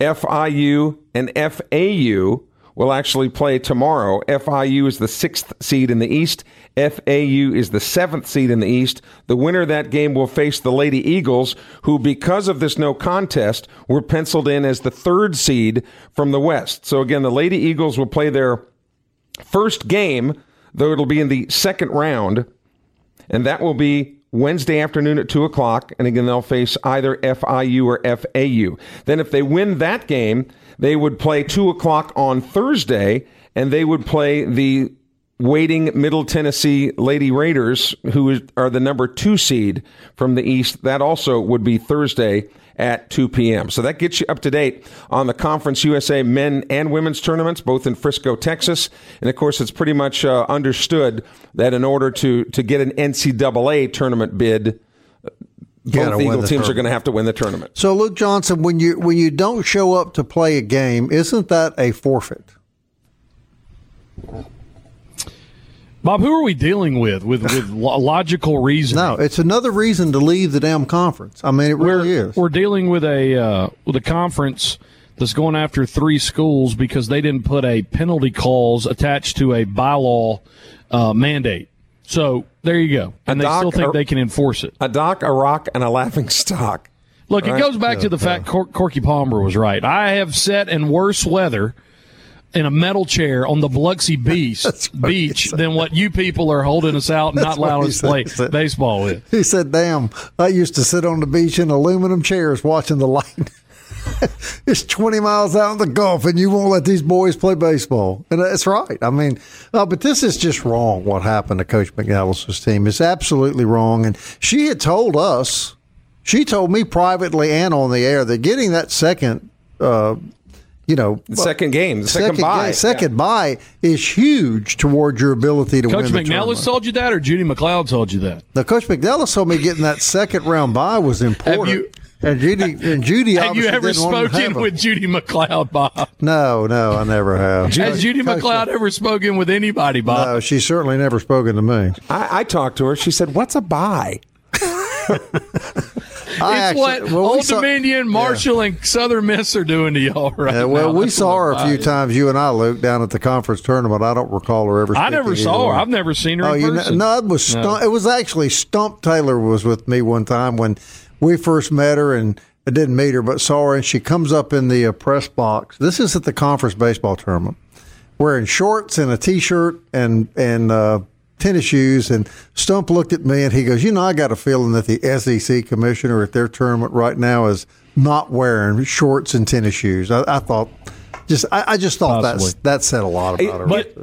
[0.00, 2.44] FIU and FAU,
[2.78, 4.20] will actually play tomorrow.
[4.28, 6.44] FIU is the sixth seed in the East.
[6.76, 9.02] FAU is the seventh seed in the East.
[9.26, 12.94] The winner of that game will face the Lady Eagles, who, because of this no
[12.94, 15.82] contest, were penciled in as the third seed
[16.14, 16.86] from the West.
[16.86, 18.64] So again, the Lady Eagles will play their
[19.44, 20.40] first game,
[20.72, 22.46] though it'll be in the second round,
[23.28, 25.92] and that will be Wednesday afternoon at 2 o'clock.
[25.98, 28.76] And again, they'll face either FIU or FAU.
[29.04, 30.46] Then, if they win that game,
[30.78, 34.92] they would play 2 o'clock on Thursday, and they would play the
[35.38, 39.82] waiting Middle Tennessee Lady Raiders, who are the number two seed
[40.16, 40.82] from the East.
[40.82, 43.70] That also would be Thursday at 2 p.m.
[43.70, 47.60] So that gets you up to date on the Conference USA men and women's tournaments,
[47.60, 48.88] both in Frisco, Texas.
[49.20, 52.92] And of course, it's pretty much uh, understood that in order to, to get an
[52.92, 54.80] NCAA tournament bid,
[55.90, 57.72] Gotta both Eagle the teams are going to have to win the tournament.
[57.74, 61.48] So, Luke Johnson, when you when you don't show up to play a game, isn't
[61.48, 62.44] that a forfeit?
[66.04, 69.04] Bob, who are we dealing with with with logical reasoning?
[69.04, 71.40] No, it's another reason to leave the damn conference.
[71.44, 72.36] I mean, it we're really is.
[72.36, 74.78] we're dealing with a uh, with a conference
[75.16, 79.64] that's going after three schools because they didn't put a penalty clause attached to a
[79.64, 80.40] bylaw
[80.92, 81.68] uh, mandate.
[82.04, 84.74] So there you go, and A they doc still think or- they can enforce it.
[84.80, 86.88] A dock, a rock, and a laughing stock.
[87.28, 87.58] Look, Right.
[87.58, 89.84] it goes back to the fact Cor- Corky Palmer was right.
[89.84, 91.74] I have sat in worse weather
[92.54, 94.66] in a metal chair on the Biloxi Beach,
[95.00, 98.24] beach than what you people are holding us out and not allowing us to play
[98.24, 98.50] said.
[98.50, 99.30] baseball with.
[99.30, 103.08] He said, "Damn, I used to sit on the beach in aluminum chairs watching the
[103.08, 103.50] light.
[104.66, 108.24] it's 20 miles out in the Gulf, and you won't let these boys play baseball."
[108.30, 108.98] And that's right.
[109.02, 109.38] I mean,
[109.74, 111.04] uh, but this is just wrong.
[111.04, 114.06] What happened to Coach McAllister's team is absolutely wrong.
[114.06, 115.76] And she had told us,
[116.22, 119.48] she told me privately and on the air that getting that second,
[119.80, 120.16] uh,
[120.88, 122.64] you know, The second game, the second, second bye.
[122.64, 126.64] game- second bye is huge towards your ability to Coach win the McNelis tournament.
[126.64, 128.42] told you that, or Judy MacLeod told you that?
[128.56, 131.68] Now, Coach McNelis told me getting that second round buy was important.
[131.68, 134.62] you- and Judy and Judy Have you ever didn't want him to spoken have him.
[134.62, 136.08] with Judy MacLeod, Bob?
[136.20, 137.72] No, no, I never have.
[137.76, 140.26] Has Judy Coach- MacLeod ever spoken with anybody, Bob?
[140.26, 141.92] No, she's certainly never spoken to me.
[142.10, 142.96] I, I talked to her.
[142.96, 144.18] She said, "What's a bye?"
[146.30, 148.70] it's actually, what well, Old saw, Dominion, Marshall, yeah.
[148.70, 150.98] and Southern Miss are doing to y'all right yeah, well, now.
[150.98, 153.60] we That's saw her a few times, you and I, Luke, down at the conference
[153.60, 154.02] tournament.
[154.02, 154.96] I don't recall her ever.
[154.96, 155.74] I never saw her.
[155.74, 156.46] I've never seen her.
[156.46, 157.76] Oh, you know, no, it was Stump, no.
[157.76, 160.76] it was actually Stump Taylor was with me one time when
[161.20, 164.32] we first met her, and I didn't meet her, but saw her, and she comes
[164.32, 165.78] up in the uh, press box.
[165.78, 167.56] This is at the conference baseball tournament,
[168.18, 170.70] wearing shorts and a t-shirt and and.
[170.72, 171.00] Uh,
[171.38, 172.10] tennis shoes.
[172.10, 174.86] And Stump looked at me and he goes, You know, I got a feeling that
[174.86, 180.10] the SEC commissioner at their tournament right now is not wearing shorts and tennis shoes.
[180.10, 180.68] I, I thought,
[181.26, 183.66] just I, I just thought that that said a lot about her.
[183.66, 183.96] But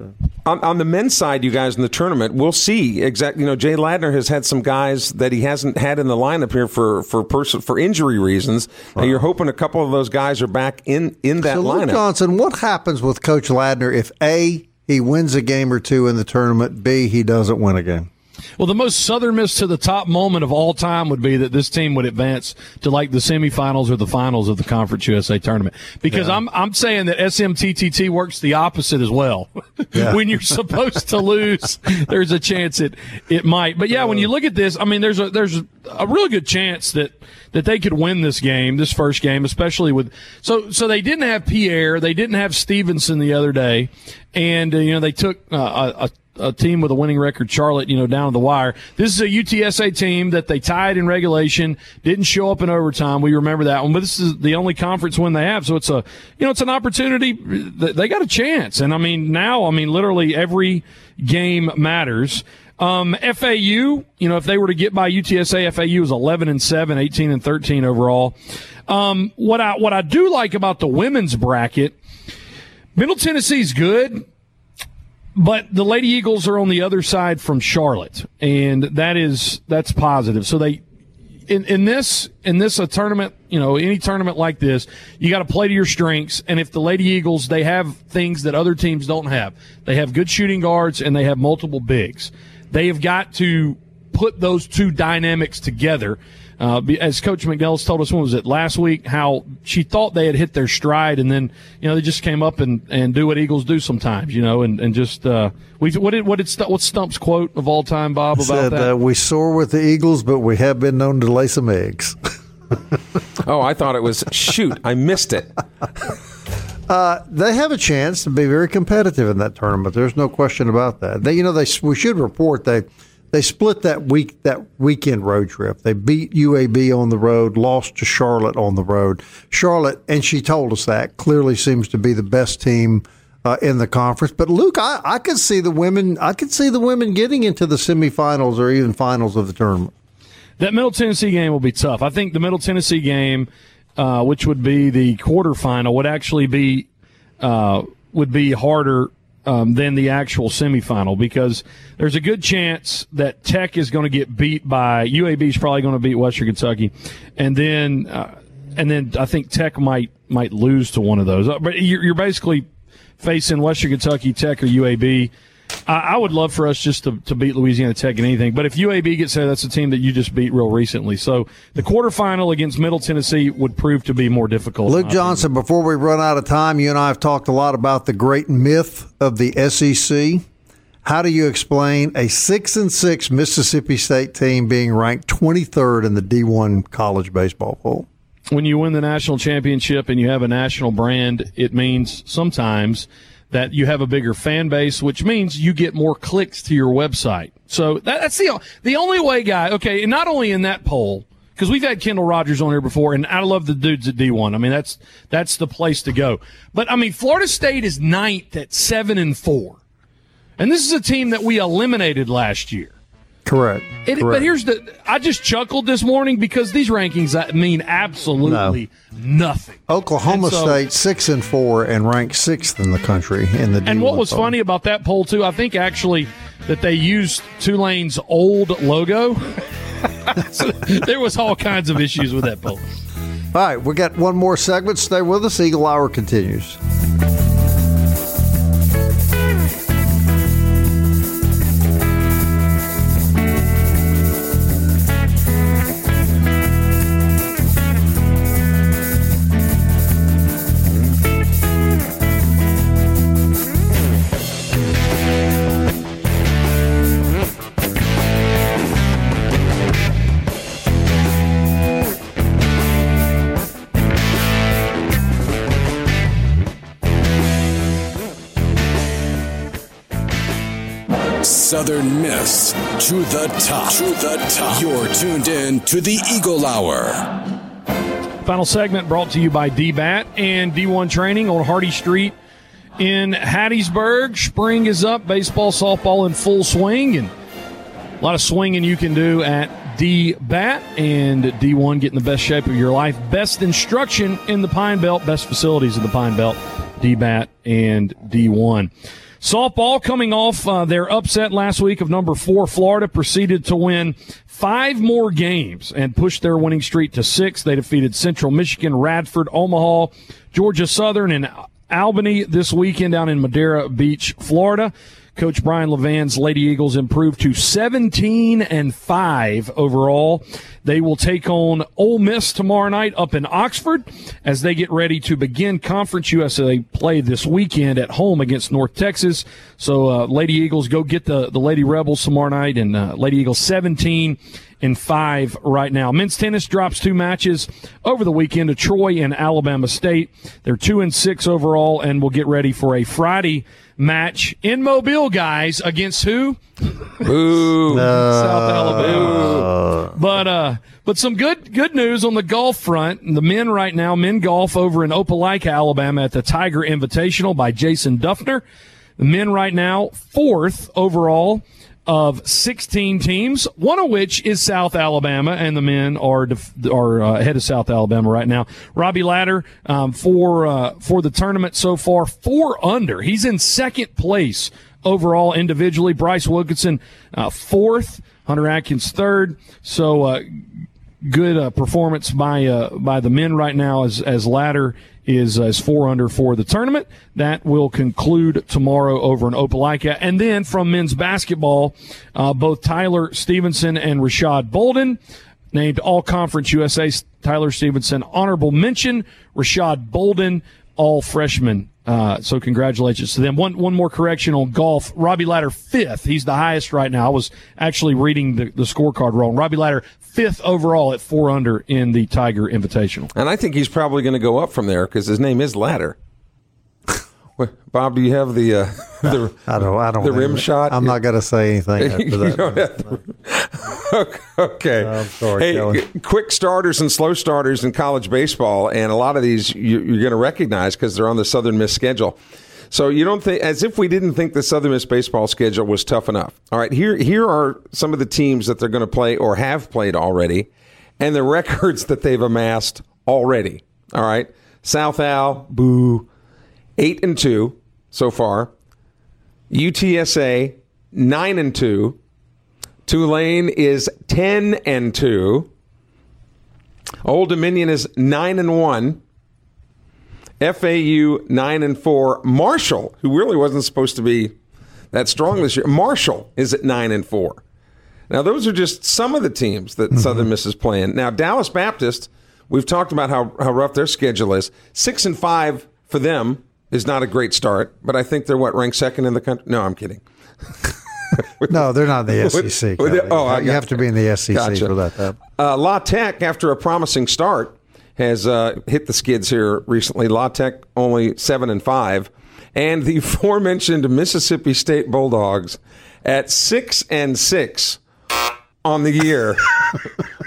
[0.45, 3.41] on, on, the men's side, you guys in the tournament, we'll see exactly.
[3.41, 6.51] You know, Jay Ladner has had some guys that he hasn't had in the lineup
[6.51, 8.69] here for for person for injury reasons.
[8.93, 9.09] Right.
[9.09, 11.79] you're hoping a couple of those guys are back in in that so lineup.
[11.79, 16.07] Luke Johnson, what happens with Coach Ladner if a he wins a game or two
[16.07, 16.83] in the tournament.
[16.83, 18.11] B, he doesn't win a game.
[18.57, 21.51] Well, the most Southern Miss to the top moment of all time would be that
[21.51, 25.39] this team would advance to like the semifinals or the finals of the Conference USA
[25.39, 25.75] tournament.
[26.01, 26.35] Because yeah.
[26.35, 29.49] I'm I'm saying that SMTTT works the opposite as well.
[29.91, 30.13] Yeah.
[30.13, 31.77] when you're supposed to lose,
[32.09, 32.95] there's a chance it
[33.29, 33.77] it might.
[33.77, 36.45] But yeah, when you look at this, I mean, there's a there's a really good
[36.45, 37.11] chance that
[37.51, 41.23] that they could win this game, this first game, especially with so so they didn't
[41.23, 43.89] have Pierre, they didn't have Stevenson the other day,
[44.33, 46.09] and uh, you know they took uh, a, a
[46.57, 48.75] team with a winning record, Charlotte, you know, down to the wire.
[48.97, 53.21] This is a UTSA team that they tied in regulation, didn't show up in overtime.
[53.21, 55.65] We remember that one, but this is the only conference win they have.
[55.65, 56.03] So it's a,
[56.37, 57.33] you know, it's an opportunity.
[57.33, 58.79] They got a chance.
[58.79, 60.83] And I mean, now, I mean, literally every
[61.23, 62.43] game matters.
[62.77, 66.61] Um, FAU, you know, if they were to get by UTSA, FAU is 11 and
[66.61, 68.35] 7, 18 and 13 overall.
[68.87, 71.97] Um, what I, what I do like about the women's bracket,
[72.95, 74.25] Middle Tennessee's good,
[75.35, 79.91] but the Lady Eagles are on the other side from Charlotte, and that is, that's
[79.91, 80.45] positive.
[80.45, 80.81] So they,
[81.47, 84.87] in, in this in this a tournament, you know, any tournament like this,
[85.19, 86.43] you got to play to your strengths.
[86.47, 89.53] And if the Lady Eagles, they have things that other teams don't have.
[89.83, 92.31] They have good shooting guards and they have multiple bigs.
[92.71, 93.77] They have got to
[94.11, 96.17] put those two dynamics together.
[96.59, 99.05] Uh, as Coach McNelis told us, when was it last week?
[99.05, 102.41] How she thought they had hit their stride, and then you know they just came
[102.41, 105.91] up and, and do what Eagles do sometimes, you know, and and just uh, we
[105.91, 108.91] what did what did what's Stump's quote of all time, Bob, about Said, that?
[108.91, 112.15] Uh, we soar with the Eagles, but we have been known to lay some eggs.
[113.47, 115.51] oh, I thought it was shoot, I missed it.
[116.87, 119.95] Uh, they have a chance to be very competitive in that tournament.
[119.95, 121.23] There's no question about that.
[121.23, 122.83] They, you know, they we should report they
[123.31, 125.81] they split that week that weekend road trip.
[125.81, 129.21] They beat UAB on the road, lost to Charlotte on the road.
[129.49, 133.03] Charlotte, and she told us that clearly seems to be the best team
[133.43, 134.33] uh, in the conference.
[134.33, 136.17] But Luke, I, I could see the women.
[136.19, 139.93] I could see the women getting into the semifinals or even finals of the tournament.
[140.57, 142.01] That Middle Tennessee game will be tough.
[142.01, 143.49] I think the Middle Tennessee game
[143.97, 146.87] uh, which would be the quarterfinal, would actually be
[147.39, 147.83] uh,
[148.13, 149.09] would be harder
[149.45, 151.63] um, than the actual semifinal because
[151.97, 155.81] there's a good chance that Tech is going to get beat by UAB is probably
[155.81, 156.91] going to beat Western Kentucky,
[157.37, 158.39] and then uh,
[158.77, 161.47] and then I think Tech might might lose to one of those.
[161.47, 162.65] Uh, but you're, you're basically
[163.17, 165.29] facing Western Kentucky, Tech, or UAB
[165.87, 168.53] I, I would love for us just to, to beat Louisiana Tech in anything.
[168.53, 171.17] But if UAB gets there, that's a team that you just beat real recently.
[171.17, 174.91] So the quarterfinal against Middle Tennessee would prove to be more difficult.
[174.91, 175.61] Luke Johnson, opinion.
[175.61, 178.13] before we run out of time, you and I have talked a lot about the
[178.13, 180.41] great myth of the SEC.
[181.03, 186.15] How do you explain a six and six Mississippi State team being ranked 23rd in
[186.15, 188.07] the D1 college baseball poll?
[188.49, 193.07] When you win the national championship and you have a national brand, it means sometimes–
[193.55, 196.93] that you have a bigger fan base, which means you get more clicks to your
[196.93, 197.51] website.
[197.67, 199.69] So that, that's the the only way, guy.
[199.69, 203.13] Okay, and not only in that poll because we've had Kendall Rogers on here before,
[203.13, 204.53] and I love the dudes at D1.
[204.53, 206.41] I mean, that's that's the place to go.
[206.73, 209.77] But I mean, Florida State is ninth at seven and four,
[210.59, 212.94] and this is a team that we eliminated last year.
[213.45, 213.85] Correct.
[214.07, 214.35] It, Correct.
[214.35, 219.47] But here's the I just chuckled this morning because these rankings uh, mean absolutely no.
[219.47, 219.75] nothing.
[219.87, 223.81] Oklahoma so, State six and four and ranked sixth in the country in the.
[223.81, 224.39] D1 and what was poll.
[224.39, 226.27] funny about that poll too, I think actually
[226.67, 229.35] that they used Tulane's old logo.
[230.51, 232.79] so there was all kinds of issues with that poll.
[233.53, 234.97] All right, we got one more segment.
[234.97, 235.59] Stay with us.
[235.59, 236.77] Eagle Hour continues.
[271.75, 272.71] Southern Miss
[273.09, 273.91] to the top.
[273.95, 274.81] To the top.
[274.81, 277.11] You're tuned in to the Eagle Hour.
[278.45, 282.33] Final segment brought to you by DBAT and D1 Training on Hardy Street
[282.97, 284.37] in Hattiesburg.
[284.37, 289.13] Spring is up, baseball, softball in full swing, and a lot of swinging you can
[289.13, 289.67] do at
[289.97, 293.17] DBAT and D1 getting the best shape of your life.
[293.29, 296.55] Best instruction in the Pine Belt, best facilities in the Pine Belt,
[297.01, 298.91] DBAT and D1.
[299.39, 304.13] Softball coming off uh, their upset last week of number four, Florida proceeded to win
[304.45, 307.63] five more games and push their winning streak to six.
[307.63, 310.07] They defeated Central Michigan, Radford, Omaha,
[310.51, 311.49] Georgia Southern, and
[311.91, 314.91] Albany this weekend down in Madeira Beach, Florida.
[315.35, 320.45] Coach Brian Levin's Lady Eagles improved to 17 and 5 overall.
[320.85, 324.05] They will take on Ole Miss tomorrow night up in Oxford
[324.45, 328.95] as they get ready to begin Conference USA play this weekend at home against North
[328.95, 329.43] Texas.
[329.75, 333.37] So, uh, Lady Eagles go get the, the Lady Rebels tomorrow night and uh, Lady
[333.37, 334.37] Eagles 17
[334.81, 336.11] and 5 right now.
[336.11, 337.67] Men's tennis drops two matches
[338.05, 340.29] over the weekend to Troy and Alabama State.
[340.63, 343.65] They're 2 and 6 overall and will get ready for a Friday
[343.97, 346.57] match in Mobile, guys, against who?
[347.21, 347.95] Ooh.
[347.97, 350.13] South Alabama.
[350.17, 353.21] But uh, but some good good news on the golf front.
[353.33, 357.71] The men right now, men golf over in Opelika, Alabama, at the Tiger Invitational by
[357.71, 358.61] Jason Dufner.
[359.17, 361.61] The men right now fourth overall
[362.07, 367.21] of 16 teams, one of which is South Alabama, and the men are def- are
[367.21, 368.67] uh, ahead of South Alabama right now.
[368.93, 373.21] Robbie Ladder um, for uh, for the tournament so far, four under.
[373.21, 374.69] He's in second place
[375.03, 376.13] overall individually.
[376.13, 376.99] Bryce Wilkinson
[377.33, 379.57] uh, fourth, Hunter Atkins third.
[379.81, 380.41] So uh,
[381.29, 384.95] good uh, performance by uh, by the men right now as as Ladder
[385.25, 387.07] is as four under for the tournament.
[387.35, 390.17] That will conclude tomorrow over in Opelika.
[390.19, 391.95] And then from men's basketball,
[392.33, 395.19] uh, both Tyler Stevenson and Rashad Bolden
[395.73, 397.11] named All Conference USA.
[397.41, 399.25] Tyler Stevenson, honorable mention.
[399.55, 400.63] Rashad Bolden,
[400.95, 401.89] all freshman.
[402.05, 403.55] Uh, so congratulations to them.
[403.55, 405.11] One one more correction on golf.
[405.15, 406.23] Robbie Ladder fifth.
[406.25, 407.25] He's the highest right now.
[407.25, 409.55] I was actually reading the, the scorecard wrong.
[409.55, 413.31] Robbie Ladder fifth overall at four under in the Tiger Invitational.
[413.35, 415.75] And I think he's probably going to go up from there because his name is
[415.75, 416.17] Ladder.
[417.91, 418.85] Bob, do you have the uh,
[419.21, 419.97] the I don't.
[419.97, 420.25] I don't.
[420.25, 420.91] the rim shot?
[420.91, 422.57] I'm not going to say anything after that.
[422.57, 425.05] don't have the- okay.
[425.05, 426.01] I'm sorry, Hey, Kelly.
[426.21, 430.19] quick starters and slow starters in college baseball, and a lot of these you, you're
[430.19, 432.37] going to recognize because they're on the Southern Miss schedule.
[432.89, 436.03] So you don't think, as if we didn't think the Southern Miss baseball schedule was
[436.03, 436.59] tough enough.
[436.71, 439.55] All right, here here are some of the teams that they're going to play or
[439.55, 440.67] have played already,
[441.19, 443.81] and the records that they've amassed already.
[444.13, 444.49] All right,
[444.83, 446.29] South Al, boo,
[446.97, 447.79] eight and two
[448.09, 448.71] so far.
[449.71, 450.75] UTSA
[451.11, 452.19] nine and two.
[453.05, 455.71] Tulane is ten and two.
[457.23, 459.21] Old Dominion is nine and one.
[460.59, 462.41] FAU nine and four.
[462.43, 464.51] Marshall, who really wasn't supposed to be
[465.11, 467.63] that strong this year, Marshall is at nine and four.
[468.29, 470.19] Now those are just some of the teams that mm-hmm.
[470.19, 471.15] Southern Miss is playing.
[471.15, 472.29] Now Dallas Baptist,
[472.69, 474.71] we've talked about how, how rough their schedule is.
[474.93, 478.75] Six and five for them is not a great start, but I think they're what
[478.75, 479.65] ranked second in the country.
[479.67, 480.21] No, I'm kidding.
[481.69, 482.97] No, they're not in the SEC.
[482.99, 484.85] with the- oh, you have to be in the SEC Gotcha.
[484.87, 485.13] for that.
[485.15, 485.41] to happen.
[485.59, 487.77] Uh, La Tech, after a promising start,
[488.17, 490.27] has uh, hit the skids here recently.
[490.29, 492.29] La Tech only seven and five,
[492.73, 495.77] and the aforementioned Mississippi State Bulldogs
[496.23, 497.99] at six and six
[498.85, 499.57] on the year.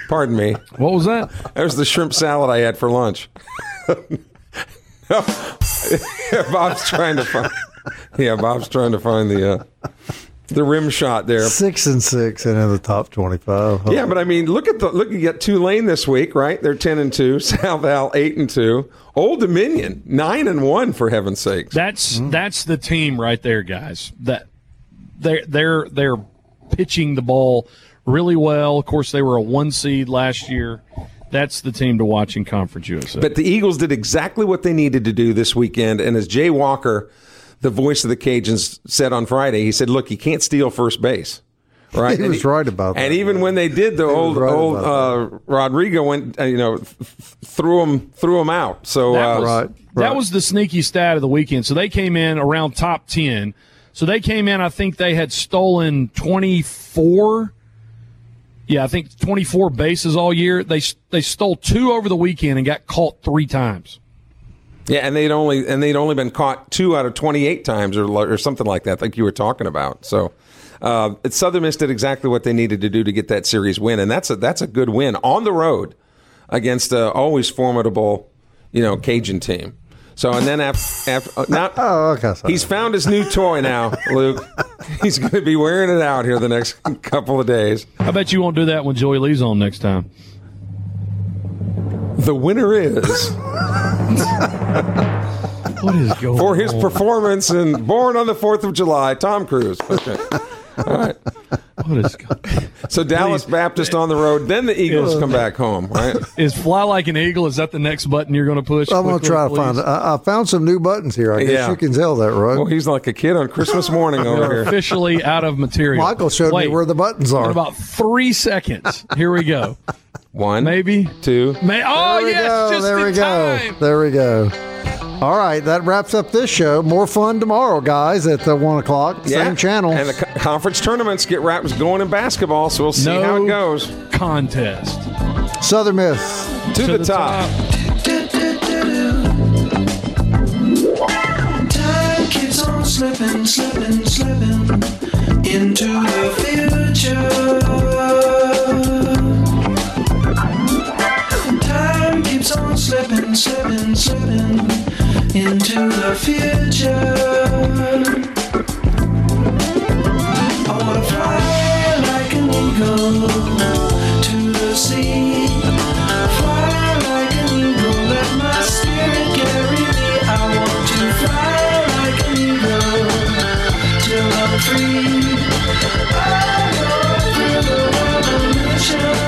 [0.09, 0.55] Pardon me.
[0.77, 1.31] What was that?
[1.55, 3.29] That was the shrimp salad I had for lunch.
[5.11, 5.25] No.
[6.33, 7.51] yeah, Bob's trying to find.
[8.19, 9.65] Yeah, Bob's trying to find the uh,
[10.49, 11.49] the rim shot there.
[11.49, 13.93] Six and six and in the top twenty-five.
[13.93, 15.11] Yeah, but I mean, look at the look.
[15.11, 16.61] You got Tulane this week, right?
[16.61, 17.39] They're ten and two.
[17.41, 18.91] South Al eight and two.
[19.15, 21.75] Old Dominion nine and one for heaven's sakes.
[21.75, 24.13] That's that's the team right there, guys.
[24.21, 24.47] That
[25.19, 26.17] they're they're they're
[26.71, 27.69] pitching the ball
[28.07, 28.79] really well.
[28.79, 30.83] Of course, they were a one seed last year.
[31.31, 33.21] That's the team to watch in Conference USA.
[33.21, 36.01] But the Eagles did exactly what they needed to do this weekend.
[36.01, 37.11] And as Jay Walker,
[37.61, 41.01] the voice of the Cajuns, said on Friday, he said, "Look, you can't steal first
[41.03, 41.43] base."
[41.95, 44.53] Right, He And was right about that, And even when they did, the old right
[44.53, 47.09] old uh, Rodrigo went, uh, you know, th- th-
[47.47, 48.87] threw him threw him out.
[48.87, 51.65] So That uh, was, Right, that was the sneaky stat of the weekend.
[51.65, 53.55] So they came in around top 10.
[53.95, 57.55] So they came in, I think they had stolen 24.
[58.69, 60.63] Yeah, I think 24 bases all year.
[60.63, 63.99] They they stole two over the weekend and got caught three times.
[64.87, 67.97] Yeah, and they'd only and they'd only been caught two out of twenty eight times
[67.97, 70.05] or or something like that, like you were talking about.
[70.05, 70.33] So,
[70.81, 74.01] uh, Southern Miss did exactly what they needed to do to get that series win,
[74.01, 75.95] and that's a that's a good win on the road
[76.49, 78.31] against a always formidable,
[78.73, 79.77] you know, Cajun team.
[80.19, 82.35] So and then after, after uh, now, Oh, okay.
[82.35, 82.53] sorry.
[82.53, 84.45] he's found his new toy now, Luke.
[85.03, 87.87] He's going to be wearing it out here the next couple of days.
[88.01, 90.11] I bet you won't do that when Joey Lee's on next time.
[92.17, 93.31] The winner is
[95.83, 96.81] What is going for his on?
[96.81, 99.81] performance in Born on the Fourth of July, Tom Cruise.
[99.89, 100.17] Okay.
[100.85, 102.41] What is going
[102.89, 106.17] So Dallas Baptist on the road, then the Eagles come back home, right?
[106.37, 107.47] Is fly like an eagle?
[107.47, 108.91] Is that the next button you're going to push?
[108.91, 109.57] I'm going to try to please?
[109.59, 109.83] find it.
[109.83, 111.33] I, I found some new buttons here.
[111.33, 111.71] I guess Yeah.
[111.71, 112.57] you can tell that, right?
[112.57, 114.63] Well, he's like a kid on Christmas morning over We're here.
[114.63, 116.03] officially out of material.
[116.05, 117.45] Michael showed Wait, me where the buttons are.
[117.47, 119.05] In about three seconds.
[119.17, 119.77] Here we go.
[120.33, 121.09] One, Maybe.
[121.23, 121.55] two.
[121.63, 122.71] May- oh there we yes, go.
[122.73, 123.23] just there in we go.
[123.59, 123.77] time.
[123.81, 124.51] There we go.
[125.21, 126.81] All right, that wraps up this show.
[126.81, 129.27] More fun tomorrow, guys, at the one o'clock.
[129.27, 129.91] Same channel.
[129.93, 133.43] And the co- conference tournaments get wrapped going in basketball, so we'll see No how
[133.43, 133.93] it goes.
[134.13, 135.01] contest.
[135.61, 136.47] Southern Miss.
[136.77, 137.51] To, the, top.
[141.71, 144.83] Time keeps on slipping, slipping, slipping
[145.45, 147.59] into the future.
[151.61, 154.59] Time keeps on slipping, slipping, slipping
[155.47, 157.15] into the future.
[160.67, 161.39] I wanna fly
[162.11, 163.29] like an eagle
[164.27, 165.47] to the sea.
[166.39, 170.11] Fly like an eagle, let my spirit carry me.
[170.27, 171.59] I want to fly
[171.95, 172.99] like an eagle
[174.05, 175.39] till I'm free.
[176.15, 176.91] I go
[177.35, 179.28] through the world on a mission.